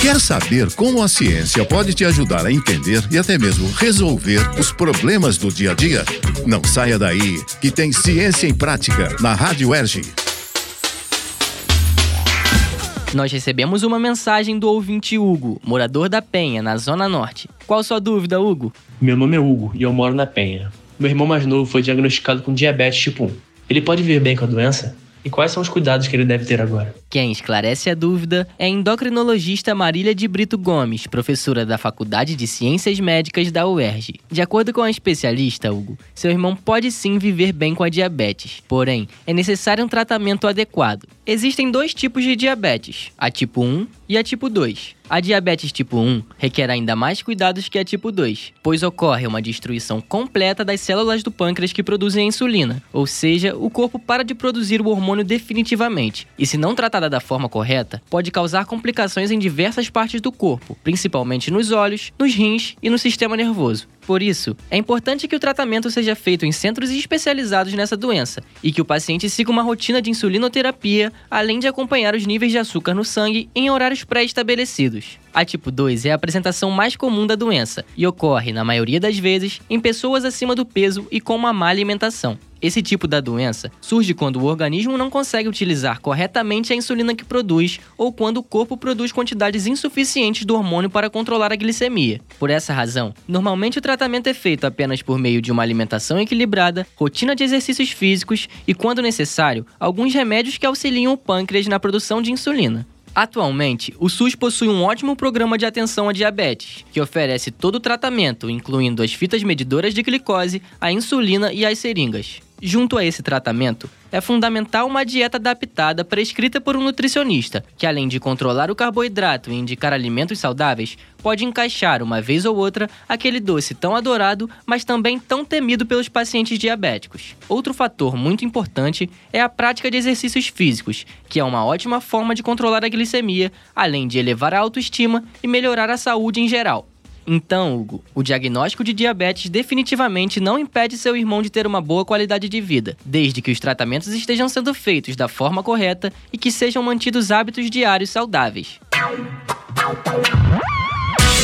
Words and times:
Quer 0.00 0.20
saber 0.20 0.72
como 0.74 1.02
a 1.02 1.08
ciência 1.08 1.64
pode 1.64 1.92
te 1.92 2.04
ajudar 2.04 2.46
a 2.46 2.52
entender 2.52 3.02
e 3.10 3.18
até 3.18 3.36
mesmo 3.36 3.68
resolver 3.72 4.40
os 4.58 4.72
problemas 4.72 5.36
do 5.36 5.52
dia 5.52 5.72
a 5.72 5.74
dia? 5.74 6.04
Não 6.46 6.62
saia 6.64 6.98
daí, 6.98 7.42
que 7.60 7.70
tem 7.70 7.92
Ciência 7.92 8.46
em 8.46 8.54
Prática 8.54 9.16
na 9.20 9.34
Rádio 9.34 9.74
Erge. 9.74 10.02
Nós 13.12 13.32
recebemos 13.32 13.82
uma 13.82 13.98
mensagem 13.98 14.58
do 14.58 14.68
ouvinte 14.68 15.18
Hugo, 15.18 15.60
morador 15.64 16.08
da 16.08 16.22
Penha, 16.22 16.62
na 16.62 16.76
Zona 16.76 17.08
Norte. 17.08 17.48
Qual 17.66 17.82
sua 17.82 17.98
dúvida, 17.98 18.40
Hugo? 18.40 18.72
Meu 19.00 19.16
nome 19.16 19.36
é 19.36 19.40
Hugo 19.40 19.72
e 19.74 19.82
eu 19.82 19.92
moro 19.92 20.14
na 20.14 20.26
Penha. 20.26 20.70
Meu 20.98 21.10
irmão 21.10 21.26
mais 21.26 21.44
novo 21.44 21.70
foi 21.70 21.82
diagnosticado 21.82 22.42
com 22.42 22.54
diabetes 22.54 23.00
tipo 23.00 23.24
1. 23.24 23.30
Ele 23.68 23.80
pode 23.80 24.02
viver 24.02 24.20
bem 24.20 24.36
com 24.36 24.44
a 24.44 24.48
doença? 24.48 24.96
E 25.24 25.30
quais 25.30 25.50
são 25.50 25.62
os 25.62 25.68
cuidados 25.68 26.06
que 26.06 26.16
ele 26.16 26.24
deve 26.24 26.44
ter 26.44 26.60
agora? 26.60 26.94
Quem 27.10 27.32
esclarece 27.32 27.88
a 27.88 27.94
dúvida 27.94 28.46
é 28.58 28.66
a 28.66 28.68
endocrinologista 28.68 29.74
Marília 29.74 30.14
de 30.14 30.28
Brito 30.28 30.58
Gomes, 30.58 31.06
professora 31.06 31.64
da 31.64 31.78
Faculdade 31.78 32.36
de 32.36 32.46
Ciências 32.46 33.00
Médicas 33.00 33.50
da 33.50 33.66
UERJ. 33.66 34.20
De 34.30 34.42
acordo 34.42 34.74
com 34.74 34.82
a 34.82 34.90
especialista, 34.90 35.72
Hugo, 35.72 35.98
seu 36.14 36.30
irmão 36.30 36.54
pode 36.54 36.92
sim 36.92 37.16
viver 37.16 37.52
bem 37.52 37.74
com 37.74 37.82
a 37.82 37.88
diabetes, 37.88 38.62
porém, 38.68 39.08
é 39.26 39.32
necessário 39.32 39.82
um 39.82 39.88
tratamento 39.88 40.46
adequado. 40.46 41.08
Existem 41.24 41.70
dois 41.70 41.94
tipos 41.94 42.22
de 42.22 42.36
diabetes, 42.36 43.10
a 43.16 43.30
tipo 43.30 43.62
1 43.62 43.86
e 44.06 44.18
a 44.18 44.22
tipo 44.22 44.50
2. 44.50 44.96
A 45.10 45.20
diabetes 45.20 45.72
tipo 45.72 45.98
1 45.98 46.22
requer 46.36 46.68
ainda 46.70 46.94
mais 46.94 47.22
cuidados 47.22 47.68
que 47.68 47.78
a 47.78 47.84
tipo 47.84 48.12
2, 48.12 48.52
pois 48.62 48.82
ocorre 48.82 49.26
uma 49.26 49.40
destruição 49.40 50.02
completa 50.02 50.62
das 50.62 50.82
células 50.82 51.22
do 51.22 51.30
pâncreas 51.30 51.72
que 51.72 51.82
produzem 51.82 52.24
a 52.24 52.28
insulina, 52.28 52.82
ou 52.92 53.06
seja, 53.06 53.56
o 53.56 53.70
corpo 53.70 53.98
para 53.98 54.22
de 54.22 54.34
produzir 54.34 54.82
o 54.82 54.88
hormônio 54.88 55.24
definitivamente. 55.24 56.26
E 56.38 56.46
se 56.46 56.58
não 56.58 56.74
tratada 56.98 57.08
da 57.08 57.20
forma 57.20 57.48
correta, 57.48 58.02
pode 58.10 58.30
causar 58.30 58.66
complicações 58.66 59.30
em 59.30 59.38
diversas 59.38 59.88
partes 59.88 60.20
do 60.20 60.32
corpo, 60.32 60.76
principalmente 60.82 61.50
nos 61.50 61.70
olhos, 61.70 62.12
nos 62.18 62.34
rins 62.34 62.76
e 62.82 62.90
no 62.90 62.98
sistema 62.98 63.36
nervoso. 63.36 63.88
Por 64.08 64.22
isso, 64.22 64.56
é 64.70 64.78
importante 64.78 65.28
que 65.28 65.36
o 65.36 65.38
tratamento 65.38 65.90
seja 65.90 66.16
feito 66.16 66.46
em 66.46 66.50
centros 66.50 66.88
especializados 66.88 67.74
nessa 67.74 67.94
doença 67.94 68.42
e 68.62 68.72
que 68.72 68.80
o 68.80 68.84
paciente 68.84 69.28
siga 69.28 69.50
uma 69.50 69.60
rotina 69.60 70.00
de 70.00 70.08
insulinoterapia, 70.08 71.12
além 71.30 71.58
de 71.58 71.68
acompanhar 71.68 72.14
os 72.14 72.24
níveis 72.24 72.50
de 72.50 72.56
açúcar 72.56 72.94
no 72.94 73.04
sangue 73.04 73.50
em 73.54 73.68
horários 73.68 74.04
pré-estabelecidos. 74.04 75.18
A 75.34 75.44
tipo 75.44 75.70
2 75.70 76.06
é 76.06 76.12
a 76.12 76.14
apresentação 76.14 76.70
mais 76.70 76.96
comum 76.96 77.26
da 77.26 77.34
doença 77.34 77.84
e 77.94 78.06
ocorre, 78.06 78.50
na 78.50 78.64
maioria 78.64 78.98
das 78.98 79.18
vezes, 79.18 79.60
em 79.68 79.78
pessoas 79.78 80.24
acima 80.24 80.54
do 80.54 80.64
peso 80.64 81.06
e 81.10 81.20
com 81.20 81.36
uma 81.36 81.52
má 81.52 81.68
alimentação. 81.68 82.38
Esse 82.60 82.82
tipo 82.82 83.06
da 83.06 83.20
doença 83.20 83.70
surge 83.80 84.14
quando 84.14 84.40
o 84.40 84.44
organismo 84.44 84.98
não 84.98 85.08
consegue 85.08 85.48
utilizar 85.48 86.00
corretamente 86.00 86.72
a 86.72 86.76
insulina 86.76 87.14
que 87.14 87.24
produz 87.24 87.78
ou 87.96 88.12
quando 88.12 88.38
o 88.38 88.42
corpo 88.42 88.76
produz 88.76 89.12
quantidades 89.12 89.66
insuficientes 89.66 90.44
do 90.44 90.56
hormônio 90.56 90.90
para 90.90 91.08
controlar 91.08 91.52
a 91.52 91.56
glicemia. 91.56 92.20
Por 92.36 92.50
essa 92.50 92.72
razão, 92.72 93.14
normalmente 93.28 93.78
o 93.78 93.82
tratamento 93.98 94.28
é 94.28 94.34
feito 94.34 94.64
apenas 94.64 95.02
por 95.02 95.18
meio 95.18 95.42
de 95.42 95.50
uma 95.50 95.60
alimentação 95.60 96.20
equilibrada, 96.20 96.86
rotina 96.94 97.34
de 97.34 97.42
exercícios 97.42 97.90
físicos 97.90 98.48
e, 98.64 98.72
quando 98.72 99.02
necessário, 99.02 99.66
alguns 99.78 100.14
remédios 100.14 100.56
que 100.56 100.64
auxiliam 100.64 101.12
o 101.12 101.16
pâncreas 101.16 101.66
na 101.66 101.80
produção 101.80 102.22
de 102.22 102.30
insulina. 102.30 102.86
Atualmente, 103.12 103.92
o 103.98 104.08
SUS 104.08 104.36
possui 104.36 104.68
um 104.68 104.84
ótimo 104.84 105.16
programa 105.16 105.58
de 105.58 105.66
atenção 105.66 106.08
à 106.08 106.12
diabetes, 106.12 106.84
que 106.92 107.00
oferece 107.00 107.50
todo 107.50 107.74
o 107.74 107.80
tratamento, 107.80 108.48
incluindo 108.48 109.02
as 109.02 109.12
fitas 109.12 109.42
medidoras 109.42 109.92
de 109.92 110.02
glicose, 110.02 110.62
a 110.80 110.92
insulina 110.92 111.52
e 111.52 111.66
as 111.66 111.76
seringas. 111.80 112.40
Junto 112.60 112.98
a 112.98 113.04
esse 113.04 113.22
tratamento, 113.22 113.88
é 114.10 114.20
fundamental 114.20 114.88
uma 114.88 115.04
dieta 115.04 115.36
adaptada 115.36 116.04
prescrita 116.04 116.60
por 116.60 116.76
um 116.76 116.82
nutricionista, 116.82 117.64
que 117.76 117.86
além 117.86 118.08
de 118.08 118.18
controlar 118.18 118.68
o 118.68 118.74
carboidrato 118.74 119.52
e 119.52 119.54
indicar 119.54 119.92
alimentos 119.92 120.40
saudáveis, 120.40 120.98
pode 121.22 121.44
encaixar 121.44 122.02
uma 122.02 122.20
vez 122.20 122.44
ou 122.44 122.56
outra 122.56 122.90
aquele 123.08 123.38
doce 123.38 123.76
tão 123.76 123.94
adorado, 123.94 124.50
mas 124.66 124.84
também 124.84 125.20
tão 125.20 125.44
temido 125.44 125.86
pelos 125.86 126.08
pacientes 126.08 126.58
diabéticos. 126.58 127.36
Outro 127.48 127.72
fator 127.72 128.16
muito 128.16 128.44
importante 128.44 129.08
é 129.32 129.40
a 129.40 129.48
prática 129.48 129.88
de 129.88 129.96
exercícios 129.96 130.48
físicos, 130.48 131.06
que 131.28 131.38
é 131.38 131.44
uma 131.44 131.64
ótima 131.64 132.00
forma 132.00 132.34
de 132.34 132.42
controlar 132.42 132.84
a 132.84 132.88
glicemia, 132.88 133.52
além 133.74 134.08
de 134.08 134.18
elevar 134.18 134.52
a 134.52 134.58
autoestima 134.58 135.22
e 135.40 135.46
melhorar 135.46 135.90
a 135.90 135.96
saúde 135.96 136.40
em 136.40 136.48
geral. 136.48 136.88
Então, 137.30 137.76
Hugo, 137.76 138.02
o 138.14 138.22
diagnóstico 138.22 138.82
de 138.82 138.94
diabetes 138.94 139.50
definitivamente 139.50 140.40
não 140.40 140.58
impede 140.58 140.96
seu 140.96 141.14
irmão 141.14 141.42
de 141.42 141.50
ter 141.50 141.66
uma 141.66 141.78
boa 141.78 142.02
qualidade 142.02 142.48
de 142.48 142.58
vida, 142.58 142.96
desde 143.04 143.42
que 143.42 143.50
os 143.50 143.60
tratamentos 143.60 144.08
estejam 144.08 144.48
sendo 144.48 144.72
feitos 144.72 145.14
da 145.14 145.28
forma 145.28 145.62
correta 145.62 146.10
e 146.32 146.38
que 146.38 146.50
sejam 146.50 146.82
mantidos 146.82 147.30
hábitos 147.30 147.68
diários 147.68 148.08
saudáveis. 148.08 148.80